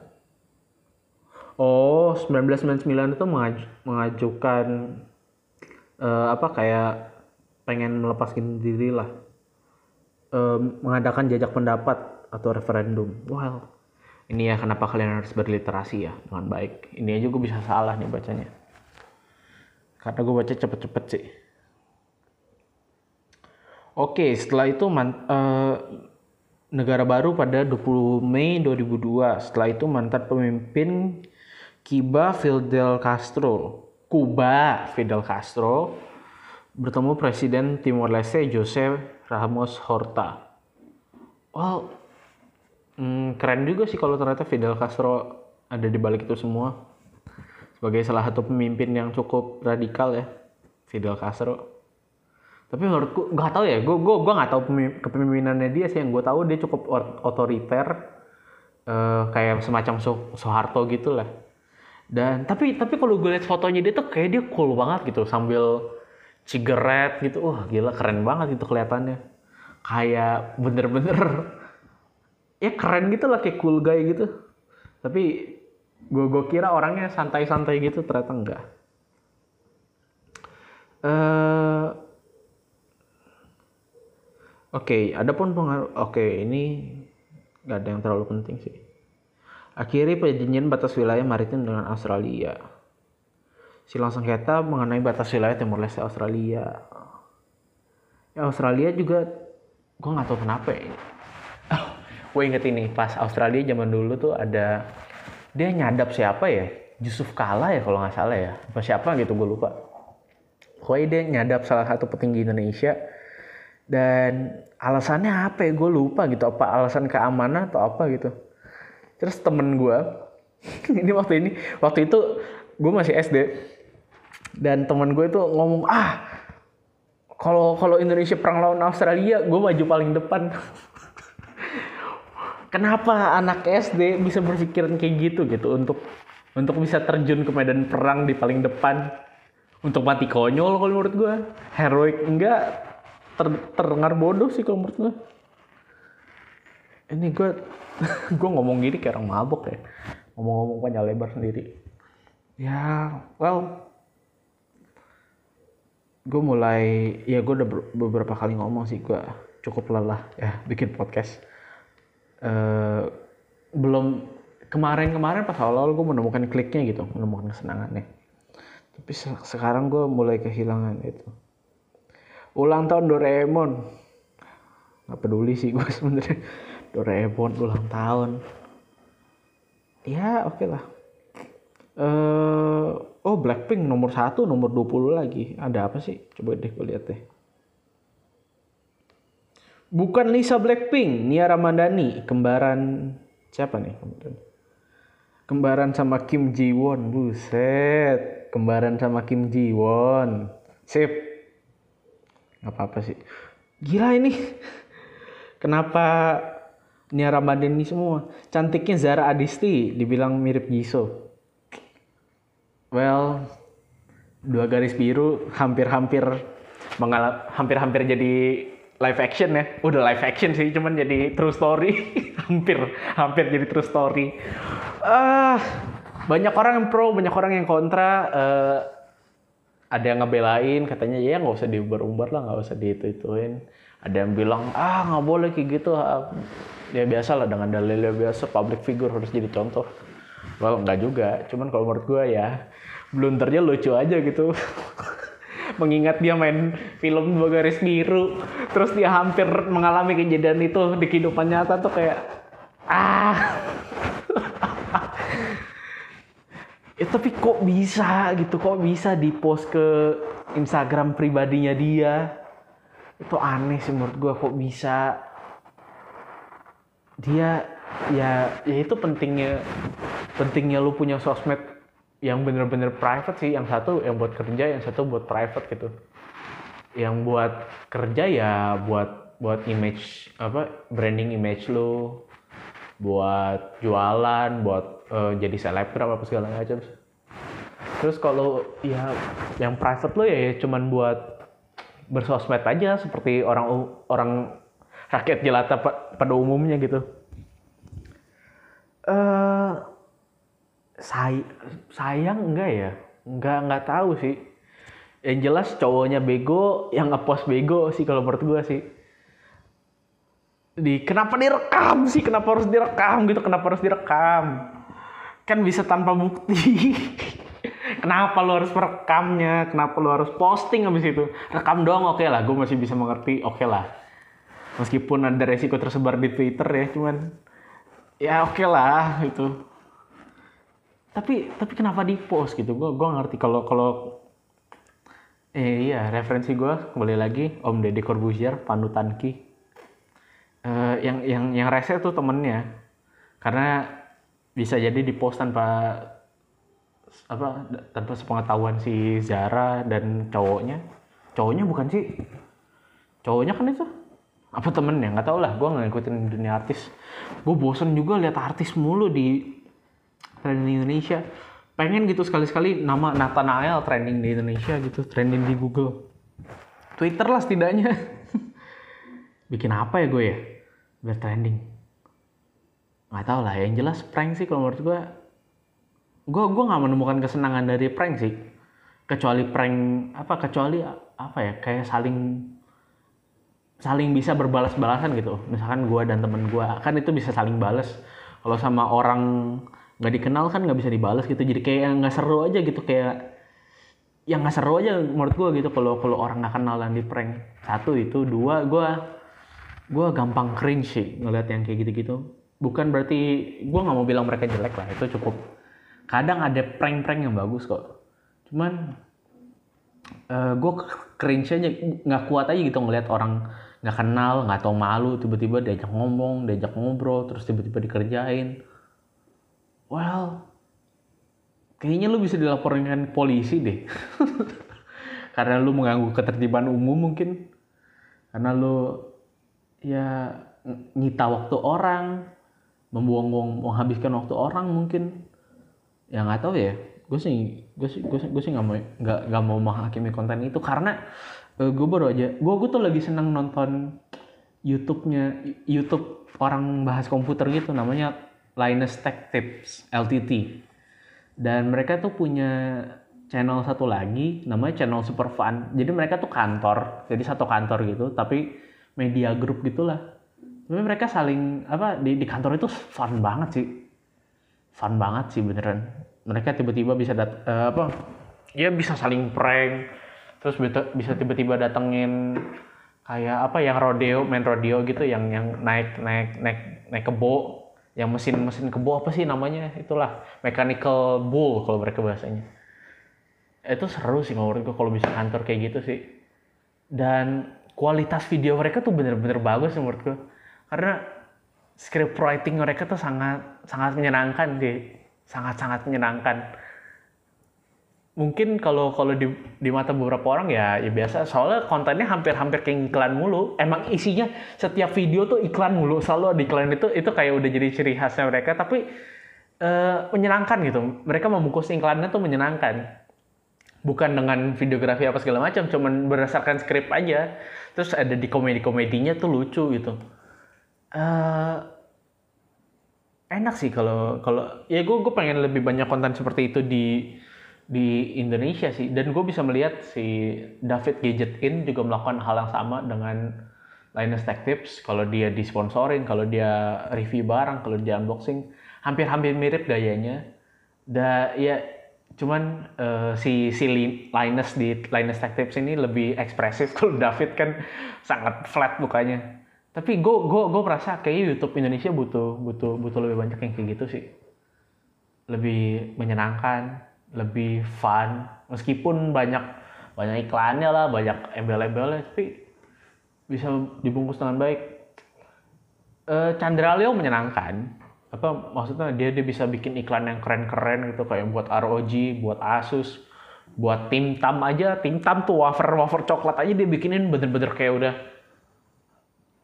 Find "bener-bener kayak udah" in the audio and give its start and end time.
577.09-577.93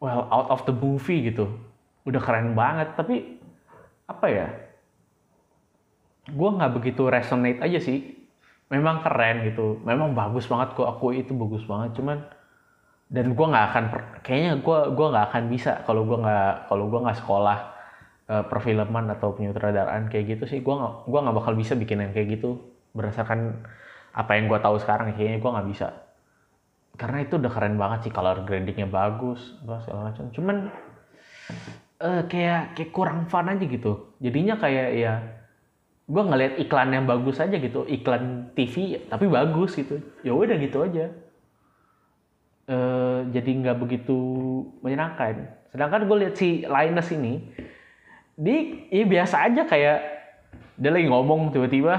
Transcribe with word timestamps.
well 0.02 0.24
out 0.30 0.48
of 0.50 0.62
the 0.66 0.74
movie 0.74 1.30
gitu. 1.30 1.50
Udah 2.06 2.22
keren 2.22 2.54
banget 2.54 2.94
tapi 2.94 3.38
apa 4.06 4.26
ya 4.30 4.46
gue 6.26 6.50
nggak 6.58 6.72
begitu 6.74 7.06
resonate 7.06 7.62
aja 7.62 7.78
sih. 7.78 8.14
Memang 8.66 9.02
keren 9.06 9.46
gitu. 9.46 9.78
Memang 9.86 10.12
bagus 10.12 10.50
banget. 10.50 10.74
Gue 10.74 10.86
aku 10.86 11.14
itu 11.14 11.30
bagus 11.34 11.62
banget. 11.66 11.94
Cuman 11.98 12.18
dan 13.06 13.38
gue 13.38 13.46
nggak 13.46 13.66
akan 13.70 13.84
kayaknya 14.26 14.52
gue 14.58 14.78
gua 14.98 15.06
nggak 15.14 15.26
akan 15.30 15.44
bisa 15.46 15.86
kalau 15.86 16.02
gue 16.02 16.18
nggak 16.18 16.66
kalau 16.66 16.90
gue 16.90 17.00
nggak 17.06 17.18
sekolah 17.22 17.58
uh, 18.26 18.44
perfilman 18.50 19.06
atau 19.14 19.30
penyutradaraan 19.38 20.10
kayak 20.10 20.38
gitu 20.38 20.44
sih. 20.50 20.58
Gue 20.66 20.74
nggak 20.74 21.06
gue 21.06 21.20
nggak 21.22 21.36
bakal 21.38 21.54
bisa 21.54 21.78
bikin 21.78 22.02
yang 22.02 22.10
kayak 22.10 22.38
gitu 22.38 22.58
berdasarkan 22.90 23.62
apa 24.10 24.30
yang 24.34 24.50
gue 24.50 24.58
tahu 24.58 24.76
sekarang. 24.82 25.14
Kayaknya 25.14 25.38
gue 25.38 25.50
nggak 25.54 25.68
bisa. 25.70 25.88
Karena 26.98 27.22
itu 27.22 27.38
udah 27.38 27.52
keren 27.54 27.78
banget 27.78 28.10
sih. 28.10 28.12
Color 28.12 28.42
gradingnya 28.42 28.90
bagus 28.90 29.54
segala 29.62 30.10
macam. 30.10 30.26
Cuman 30.34 30.56
uh, 32.02 32.22
kayak 32.26 32.74
kayak 32.74 32.90
kurang 32.90 33.30
fun 33.30 33.46
aja 33.46 33.62
gitu. 33.62 34.16
Jadinya 34.18 34.58
kayak 34.58 34.88
ya 34.98 35.14
gue 36.06 36.22
ngeliat 36.22 36.54
iklan 36.62 36.94
yang 36.94 37.04
bagus 37.04 37.42
aja 37.42 37.58
gitu 37.58 37.82
iklan 37.90 38.54
TV 38.54 39.02
tapi 39.10 39.26
bagus 39.26 39.74
gitu. 39.74 39.98
Ya 40.22 40.32
udah 40.32 40.54
gitu 40.54 40.86
aja. 40.86 41.10
E, 42.66 42.76
jadi 43.34 43.50
nggak 43.50 43.78
begitu 43.82 44.18
menyenangkan. 44.86 45.50
Sedangkan 45.74 46.06
gue 46.06 46.16
lihat 46.22 46.34
si 46.38 46.62
Linus 46.62 47.10
ini 47.10 47.42
di 48.38 48.86
ya 48.92 49.02
biasa 49.02 49.50
aja 49.50 49.66
kayak 49.66 49.98
dia 50.76 50.90
lagi 50.92 51.08
ngomong 51.08 51.56
tiba-tiba 51.56 51.94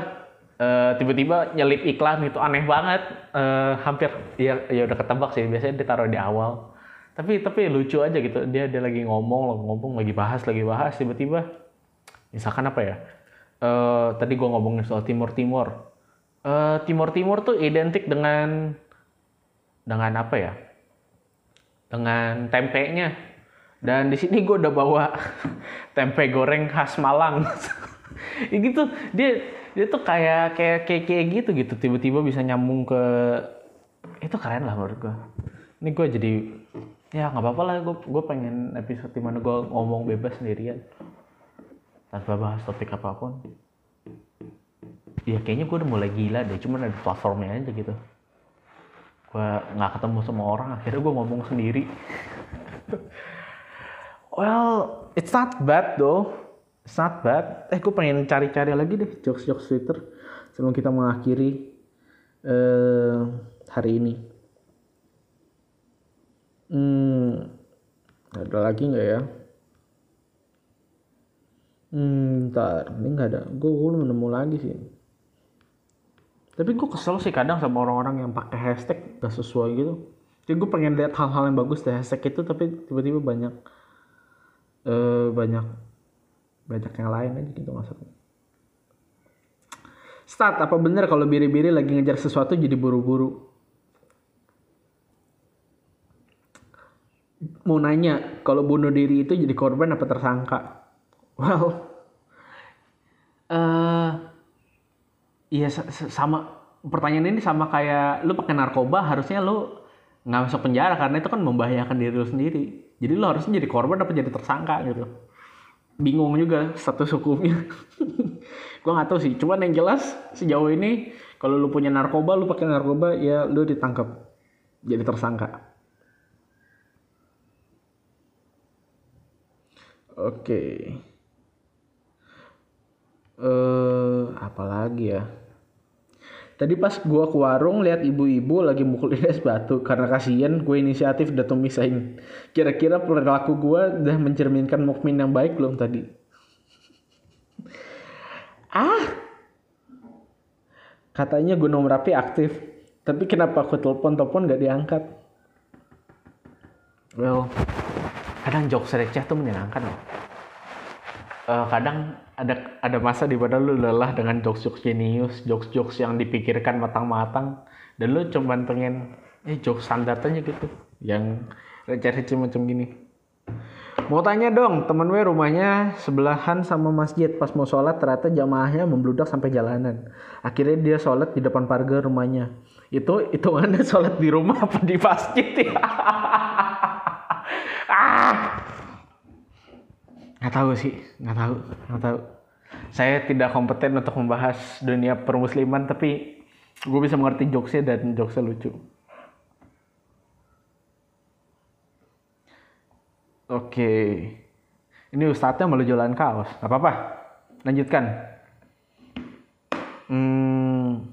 uh, 0.61 0.93
tiba-tiba 1.01 1.57
nyelip 1.57 1.81
iklan 1.85 2.25
itu 2.25 2.37
aneh 2.37 2.63
banget. 2.63 3.01
Uh, 3.33 3.73
hampir 3.81 4.09
ya 4.37 4.57
ya 4.69 4.85
udah 4.85 4.97
ketebak 4.97 5.29
sih 5.33 5.45
biasanya 5.49 5.81
ditaruh 5.81 6.09
di 6.09 6.17
awal. 6.17 6.77
Tapi 7.17 7.41
tapi 7.41 7.65
lucu 7.73 7.97
aja 8.05 8.13
gitu 8.21 8.45
dia 8.45 8.69
dia 8.69 8.81
lagi 8.81 9.01
ngomong 9.01 9.65
ngomong 9.65 9.97
lagi 9.97 10.13
bahas 10.13 10.45
lagi 10.45 10.61
bahas 10.61 10.93
tiba-tiba 10.93 11.49
misalkan 12.29 12.69
apa 12.69 12.81
ya 12.85 12.95
uh, 13.61 14.17
tadi 14.17 14.33
gue 14.37 14.47
ngomongin 14.47 14.85
soal 14.85 15.03
Timur 15.05 15.33
Timur. 15.33 15.93
Uh, 16.45 16.79
Timur 16.87 17.11
Timur 17.11 17.43
tuh 17.43 17.59
identik 17.59 18.07
dengan 18.07 18.73
dengan 19.83 20.11
apa 20.19 20.35
ya? 20.37 20.53
Dengan 21.87 22.51
tempenya. 22.51 23.15
Dan 23.77 24.09
di 24.09 24.17
sini 24.17 24.41
gue 24.41 24.57
udah 24.57 24.73
bawa 24.73 25.05
tempe 25.97 26.29
goreng 26.33 26.69
khas 26.69 26.97
Malang. 26.97 27.45
ya 28.51 28.57
gitu 28.57 28.89
dia 29.13 29.29
dia 29.77 29.85
tuh 29.85 30.01
kayak 30.01 30.57
kayak 30.57 30.79
kayak, 30.89 31.03
kayak 31.05 31.25
gitu 31.29 31.49
gitu 31.53 31.73
tiba-tiba 31.77 32.25
bisa 32.25 32.41
nyambung 32.41 32.89
ke 32.89 33.01
itu 34.25 34.37
keren 34.41 34.65
lah 34.65 34.73
menurut 34.73 34.97
gue. 34.97 35.15
Ini 35.77 35.89
gue 35.93 36.07
jadi 36.09 36.33
ya 37.13 37.31
nggak 37.31 37.43
apa-apa 37.43 37.61
lah 37.63 37.75
gue 37.85 37.95
gue 38.03 38.23
pengen 38.27 38.75
episode 38.75 39.13
di 39.15 39.21
mana 39.23 39.39
gue 39.39 39.55
ngomong 39.71 40.09
bebas 40.09 40.35
sendirian 40.41 40.83
tanpa 42.11 42.33
bahas 42.39 42.61
topik 42.63 42.91
apa 42.93 43.09
pun. 43.15 43.43
Ya 45.27 45.43
kayaknya 45.43 45.67
gue 45.67 45.77
udah 45.83 45.89
mulai 45.89 46.09
gila 46.11 46.47
deh 46.47 46.55
cuman 46.55 46.87
ada 46.87 46.95
platformnya 47.03 47.51
aja 47.51 47.71
gitu. 47.75 47.93
Gue 49.27 49.47
nggak 49.75 49.91
ketemu 49.99 50.19
sama 50.23 50.43
orang 50.47 50.69
akhirnya 50.79 50.99
gue 51.03 51.13
ngomong 51.13 51.41
sendiri. 51.47 51.83
Well 54.37 55.09
it's 55.17 55.33
not 55.33 55.57
bad 55.65 55.97
though. 55.97 56.29
It's 56.85 56.93
not 56.93 57.25
bad. 57.25 57.65
Eh 57.73 57.81
gue 57.81 57.89
pengen 57.89 58.21
cari-cari 58.29 58.69
lagi 58.69 58.93
deh 58.93 59.09
jokes-jokes 59.25 59.65
Twitter 59.65 59.97
sebelum 60.53 60.77
kita 60.77 60.93
mengakhiri 60.93 61.73
uh, 62.45 63.25
hari 63.73 63.97
ini. 63.97 64.13
Hmm 66.69 67.57
ada 68.35 68.57
lagi 68.69 68.83
nggak 68.85 69.07
ya 69.07 69.19
Hmm, 71.87 72.51
ntar, 72.51 72.91
ini 72.99 73.07
nggak 73.15 73.27
ada. 73.31 73.41
Gue 73.47 73.71
belum 73.71 74.03
nemu 74.03 74.27
lagi 74.27 74.57
sih. 74.59 74.75
Tapi 76.57 76.73
gue 76.73 76.87
kesel 76.89 77.21
sih 77.21 77.29
kadang 77.29 77.61
sama 77.61 77.85
orang-orang 77.85 78.25
yang 78.25 78.31
pakai 78.33 78.57
hashtag 78.57 79.21
gak 79.21 79.29
sesuai 79.29 79.77
gitu. 79.77 79.93
Jadi 80.43 80.57
gue 80.57 80.69
pengen 80.73 80.97
lihat 80.97 81.13
hal-hal 81.13 81.53
yang 81.53 81.57
bagus 81.59 81.85
dari 81.85 82.01
hashtag 82.01 82.33
itu, 82.33 82.41
tapi 82.41 82.87
tiba-tiba 82.89 83.21
banyak 83.21 83.53
uh, 84.89 85.29
banyak 85.31 85.65
banyak 86.65 86.93
yang 86.97 87.09
lain 87.13 87.31
aja 87.39 87.51
gitu 87.53 87.69
maksudnya. 87.71 88.11
Start, 90.27 90.59
apa 90.59 90.75
bener 90.75 91.07
kalau 91.07 91.23
biri-biri 91.23 91.71
lagi 91.71 91.93
ngejar 91.93 92.19
sesuatu 92.19 92.57
jadi 92.57 92.75
buru-buru? 92.75 93.47
Mau 97.63 97.77
nanya, 97.79 98.41
kalau 98.41 98.65
bunuh 98.65 98.89
diri 98.89 99.23
itu 99.23 99.37
jadi 99.37 99.53
korban 99.53 99.93
apa 99.93 100.03
tersangka? 100.03 100.76
Well, 101.37 101.85
uh, 103.53 104.09
iya 105.53 105.69
sama 106.09 106.49
pertanyaan 106.81 107.37
ini 107.37 107.41
sama 107.45 107.69
kayak 107.69 108.25
lu 108.25 108.33
pakai 108.33 108.57
narkoba 108.57 109.05
harusnya 109.05 109.39
lu 109.39 109.77
nggak 110.27 110.41
masuk 110.49 110.61
penjara 110.65 110.97
karena 110.99 111.21
itu 111.21 111.29
kan 111.29 111.41
membahayakan 111.45 111.97
diri 112.01 112.15
lu 112.17 112.27
sendiri. 112.27 112.63
Jadi 112.97 113.13
lu 113.13 113.25
harusnya 113.29 113.61
jadi 113.61 113.69
korban 113.69 114.01
apa 114.01 114.11
jadi 114.17 114.33
tersangka 114.33 114.81
gitu. 114.89 115.05
Bingung 116.01 116.33
juga 116.41 116.73
status 116.73 117.13
hukumnya. 117.17 117.69
Gua 118.83 118.91
nggak 118.97 119.09
tahu 119.13 119.19
sih. 119.21 119.33
Cuman 119.37 119.61
yang 119.65 119.73
jelas 119.85 120.17
sejauh 120.33 120.73
ini 120.73 121.13
kalau 121.37 121.61
lu 121.61 121.69
punya 121.69 121.93
narkoba, 121.93 122.33
lu 122.33 122.49
pakai 122.49 122.65
narkoba 122.65 123.13
ya 123.13 123.45
lu 123.45 123.61
ditangkap 123.61 124.09
jadi 124.81 125.03
tersangka. 125.05 125.47
Oke. 130.17 130.41
Okay 130.41 131.06
eh 133.37 134.23
apa 134.37 134.63
lagi 134.65 135.13
ya 135.13 135.23
Tadi 136.57 136.73
pas 136.73 136.97
gua 137.05 137.29
ke 137.29 137.37
warung 137.37 137.85
lihat 137.85 138.01
ibu-ibu 138.01 138.65
lagi 138.65 138.81
mukul 138.81 139.13
es 139.13 139.37
batu 139.37 139.85
karena 139.85 140.09
kasihan 140.09 140.65
gue 140.65 140.77
inisiatif 140.81 141.29
datang 141.29 141.61
misahin. 141.61 142.17
Kira-kira 142.49 142.97
perilaku 142.97 143.53
gua 143.61 143.93
udah 143.93 144.17
mencerminkan 144.17 144.81
mukmin 144.81 145.21
yang 145.21 145.29
baik 145.29 145.53
belum 145.53 145.77
tadi? 145.77 146.01
ah, 148.73 149.05
katanya 151.13 151.53
Gunung 151.61 151.85
Merapi 151.85 152.17
aktif, 152.17 152.57
tapi 153.05 153.29
kenapa 153.29 153.61
aku 153.61 153.77
telepon-telepon 153.77 154.49
gak 154.49 154.61
diangkat? 154.61 155.03
Well, 157.17 157.53
kadang 158.47 158.71
jokes 158.71 158.95
receh 158.95 159.27
tuh 159.27 159.35
menyenangkan 159.35 159.83
loh 159.83 159.97
eh, 161.51 161.65
kadang 161.67 162.15
ada 162.37 162.77
ada 162.85 162.97
masa 163.01 163.25
di 163.25 163.33
mana 163.33 163.57
lu 163.57 163.73
lelah 163.81 164.13
dengan 164.13 164.39
jokes-jokes 164.45 164.85
jenius, 164.85 165.41
jokes-jokes 165.49 165.97
yang 165.97 166.21
dipikirkan 166.21 166.77
matang-matang 166.77 167.65
dan 167.97 168.07
lu 168.13 168.29
cuma 168.29 168.53
pengen 168.61 169.17
eh 169.49 169.57
jokes 169.57 169.89
standar 169.89 170.21
aja 170.21 170.37
gitu 170.37 170.69
yang 171.01 171.49
receh-receh 171.89 172.37
macam 172.37 172.69
gini. 172.69 172.93
Mau 174.07 174.21
tanya 174.21 174.53
dong, 174.53 174.85
temen 174.87 175.09
gue 175.09 175.19
rumahnya 175.25 175.97
sebelahan 175.99 176.61
sama 176.61 176.93
masjid. 176.93 177.27
Pas 177.27 177.51
mau 177.57 177.65
sholat 177.65 177.97
ternyata 177.97 178.29
jamaahnya 178.31 178.85
membludak 178.87 179.27
sampai 179.27 179.51
jalanan. 179.51 180.07
Akhirnya 180.45 180.77
dia 180.79 180.97
sholat 181.01 181.33
di 181.33 181.41
depan 181.41 181.65
pagar 181.65 182.05
rumahnya. 182.05 182.53
Itu 182.93 183.33
itu 183.33 183.49
anda 183.57 183.81
sholat 183.89 184.21
di 184.21 184.29
rumah 184.31 184.63
apa 184.63 184.79
di 184.85 184.95
masjid 184.95 185.47
ya? 185.59 185.73
ah, 187.91 188.33
nggak 190.39 190.53
tahu 190.53 190.69
sih, 190.77 190.93
nggak 191.21 191.37
tahu, 191.37 191.55
nggak 191.89 192.01
tahu. 192.03 192.17
Saya 192.91 193.23
tidak 193.25 193.51
kompeten 193.55 193.97
untuk 193.97 194.15
membahas 194.15 194.57
dunia 194.83 195.15
permusliman, 195.17 195.87
tapi 195.87 196.39
gue 196.85 196.99
bisa 197.01 197.17
mengerti 197.17 197.49
jokesnya 197.49 197.95
dan 197.95 198.13
jokesnya 198.13 198.43
lucu. 198.45 198.71
Oke. 203.47 203.93
Ini 205.07 205.23
ustadznya 205.31 205.71
malu 205.71 205.87
jualan 205.87 206.11
kaos. 206.11 206.51
Gak 206.59 206.67
apa-apa. 206.67 206.91
Lanjutkan. 207.63 208.03
Hmm, 210.07 211.11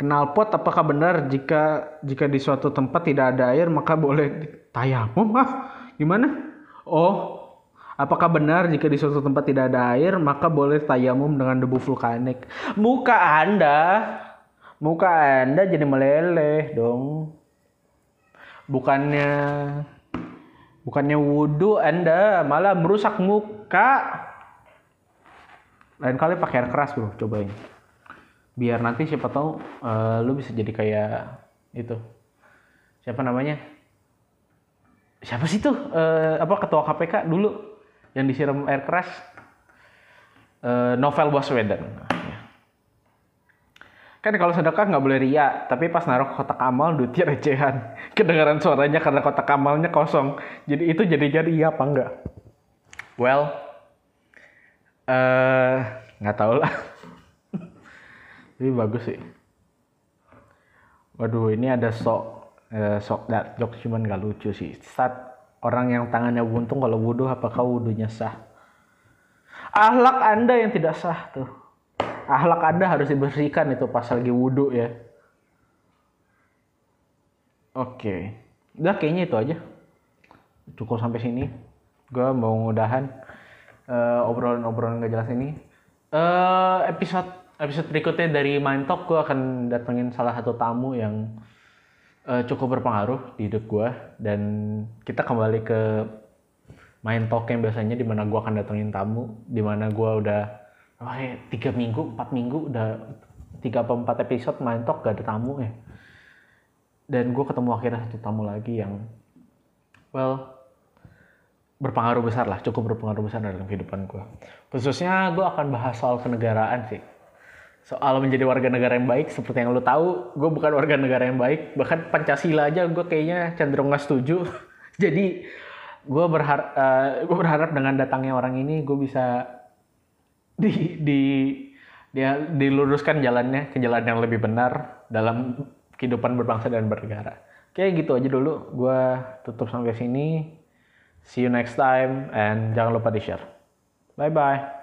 kenal 0.00 0.32
pot 0.32 0.52
apakah 0.52 0.84
benar 0.84 1.28
jika 1.32 1.96
jika 2.04 2.24
di 2.28 2.40
suatu 2.40 2.72
tempat 2.72 3.08
tidak 3.08 3.36
ada 3.36 3.52
air 3.52 3.68
maka 3.68 3.96
boleh 3.96 4.28
tayamum? 4.72 5.32
Ah, 5.36 5.48
gimana? 6.00 6.28
Oh, 6.88 7.37
apakah 7.98 8.30
benar 8.30 8.70
jika 8.70 8.86
di 8.86 8.96
suatu 8.96 9.18
tempat 9.18 9.50
tidak 9.50 9.74
ada 9.74 9.98
air 9.98 10.14
maka 10.16 10.46
boleh 10.46 10.78
tayamum 10.86 11.34
dengan 11.34 11.58
debu 11.58 11.82
vulkanik? 11.82 12.46
Muka 12.78 13.42
Anda, 13.42 13.78
muka 14.78 15.10
Anda 15.44 15.66
jadi 15.66 15.82
meleleh 15.82 16.78
dong. 16.78 17.34
Bukannya 18.68 19.32
Bukannya 20.88 21.20
wudhu 21.20 21.76
Anda 21.76 22.40
malah 22.48 22.72
merusak 22.72 23.20
muka. 23.20 24.24
Lain 26.00 26.16
kali 26.16 26.40
pakai 26.40 26.64
air 26.64 26.72
keras 26.72 26.96
bro, 26.96 27.12
cobain. 27.20 27.52
Biar 28.56 28.80
nanti 28.80 29.04
siapa 29.04 29.28
tahu 29.28 29.60
uh, 29.84 30.24
lu 30.24 30.40
bisa 30.40 30.56
jadi 30.56 30.72
kayak 30.72 31.28
itu. 31.76 31.92
Siapa 33.04 33.20
namanya? 33.20 33.60
Siapa 35.20 35.44
sih 35.44 35.60
tuh? 35.60 35.76
Uh, 35.92 36.40
apa 36.40 36.56
ketua 36.56 36.88
KPK 36.88 37.28
dulu 37.28 37.67
yang 38.18 38.26
disiram 38.26 38.66
air 38.66 38.82
keras? 38.82 39.06
Uh, 40.58 40.98
Novel 40.98 41.30
Baswedan 41.30 41.86
kan 44.18 44.34
kalau 44.34 44.50
sedekah 44.50 44.90
nggak 44.90 45.04
boleh 45.04 45.18
ria 45.22 45.70
tapi 45.70 45.86
pas 45.88 46.02
naruh 46.04 46.34
kotak 46.34 46.58
amal 46.58 46.98
duitnya 46.98 47.32
recehan. 47.32 47.74
Kedengaran 48.18 48.58
suaranya 48.58 48.98
karena 48.98 49.22
kotak 49.22 49.46
amalnya 49.48 49.88
kosong. 49.94 50.36
Jadi 50.66 50.84
itu 50.90 51.02
jadi 51.06 51.26
jadi 51.40 51.50
iya 51.50 51.68
apa 51.70 51.82
enggak 51.86 52.10
well 53.18 53.50
eh 55.08 55.76
nggak 56.20 56.36
uh, 56.36 56.38
tahu 56.38 56.52
lah. 56.58 56.72
Tapi 58.58 58.70
bagus 58.74 59.02
sih. 59.06 59.18
Waduh 61.18 61.54
ini 61.54 61.70
ada 61.70 61.94
sok 61.94 62.22
uh, 62.74 62.98
sok 62.98 63.30
dat 63.30 63.54
jok 63.56 63.78
cuman 63.80 64.02
nggak 64.02 64.20
lucu 64.22 64.50
sih. 64.50 64.74
Saat 64.82 65.14
orang 65.64 65.90
yang 65.90 66.04
tangannya 66.12 66.44
buntung 66.44 66.82
kalau 66.82 66.98
wudhu 66.98 67.26
apakah 67.26 67.62
wudhunya 67.64 68.10
sah 68.10 68.34
ahlak 69.74 70.18
anda 70.22 70.54
yang 70.58 70.70
tidak 70.70 70.94
sah 70.96 71.30
tuh 71.34 71.48
Ahlak 72.28 72.60
Anda 72.60 72.84
harus 72.92 73.08
dibersihkan 73.08 73.72
itu 73.72 73.88
pas 73.88 74.04
lagi 74.04 74.28
wudhu 74.28 74.68
ya. 74.68 74.92
Oke. 77.72 78.36
Udah 78.76 79.00
kayaknya 79.00 79.24
itu 79.24 79.36
aja. 79.40 79.56
Cukup 80.76 81.00
sampai 81.00 81.24
sini. 81.24 81.48
Gue 82.12 82.28
mau 82.36 82.52
ngudahan 82.68 83.08
uh, 83.88 84.28
obrolan-obrolan 84.28 85.00
gak 85.00 85.12
jelas 85.16 85.28
ini. 85.32 85.56
Uh, 86.12 86.84
episode 86.84 87.32
episode 87.56 87.88
berikutnya 87.88 88.28
dari 88.28 88.60
Mind 88.60 88.84
Talk 88.84 89.08
gue 89.08 89.16
akan 89.16 89.72
datengin 89.72 90.12
salah 90.12 90.36
satu 90.36 90.52
tamu 90.60 90.92
yang 91.00 91.32
uh, 92.28 92.42
cukup 92.44 92.78
berpengaruh 92.78 93.40
di 93.40 93.48
hidup 93.48 93.64
gue 93.64 93.88
dan 94.20 94.40
kita 95.02 95.24
kembali 95.24 95.64
ke 95.64 95.80
Mind 97.00 97.32
Talk 97.32 97.48
yang 97.48 97.64
biasanya 97.64 97.96
di 97.96 98.04
mana 98.04 98.28
gue 98.28 98.38
akan 98.38 98.60
datengin 98.60 98.92
tamu, 98.92 99.40
di 99.48 99.64
mana 99.64 99.88
gue 99.88 100.10
udah 100.20 100.42
oh 100.98 101.14
ya 101.14 101.38
tiga 101.48 101.70
minggu 101.72 102.14
empat 102.14 102.28
minggu 102.34 102.68
udah 102.68 102.86
tiga 103.64 103.86
atau 103.86 104.02
empat 104.02 104.18
episode 104.26 104.58
main 104.60 104.82
talk 104.82 105.06
gak 105.06 105.18
ada 105.18 105.24
tamu 105.24 105.62
ya. 105.62 105.70
Dan 107.08 107.32
gue 107.32 107.44
ketemu 107.46 107.70
akhirnya 107.72 108.04
satu 108.04 108.18
tamu 108.20 108.44
lagi 108.44 108.82
yang 108.82 109.00
well 110.12 110.58
berpengaruh 111.78 112.26
besar 112.26 112.50
lah 112.50 112.58
cukup 112.58 112.92
berpengaruh 112.94 113.22
besar 113.22 113.38
dalam 113.38 113.62
kehidupan 113.62 114.10
gue 114.10 114.22
khususnya 114.74 115.30
gue 115.30 115.46
akan 115.46 115.70
bahas 115.70 115.94
soal 115.94 116.18
kenegaraan 116.18 116.90
sih 116.90 116.98
soal 117.88 118.20
menjadi 118.20 118.44
warga 118.44 118.68
negara 118.68 119.00
yang 119.00 119.08
baik 119.08 119.32
seperti 119.32 119.64
yang 119.64 119.72
lo 119.72 119.80
tahu 119.80 120.36
gue 120.36 120.50
bukan 120.52 120.76
warga 120.76 121.00
negara 121.00 121.24
yang 121.24 121.40
baik 121.40 121.72
bahkan 121.72 122.04
pancasila 122.12 122.68
aja 122.68 122.84
gue 122.84 123.04
kayaknya 123.08 123.56
cenderung 123.56 123.88
nggak 123.88 124.04
setuju 124.04 124.44
jadi 125.02 125.48
gue 126.04 126.26
berharap 126.28 126.68
uh, 126.76 126.84
eh, 126.84 127.24
gue 127.24 127.36
berharap 127.36 127.72
dengan 127.72 127.96
datangnya 127.96 128.36
orang 128.36 128.60
ini 128.60 128.84
gue 128.84 128.96
bisa 129.00 129.48
di 130.60 131.00
di 131.00 131.20
dia 132.12 132.40
diluruskan 132.40 133.20
jalannya 133.20 133.72
ke 133.72 133.80
jalan 133.80 134.04
yang 134.04 134.18
lebih 134.20 134.40
benar 134.40 135.04
dalam 135.12 135.68
kehidupan 135.98 136.38
berbangsa 136.38 136.72
dan 136.72 136.88
bernegara. 136.88 137.36
Oke, 137.74 137.84
gitu 137.92 138.16
aja 138.16 138.28
dulu. 138.30 138.72
Gua 138.72 139.22
tutup 139.44 139.68
sampai 139.68 139.92
sini. 139.92 140.56
See 141.28 141.44
you 141.44 141.52
next 141.52 141.76
time 141.76 142.32
and 142.32 142.72
jangan 142.72 142.96
lupa 142.96 143.12
di-share. 143.12 143.42
Bye 144.16 144.32
bye. 144.32 144.77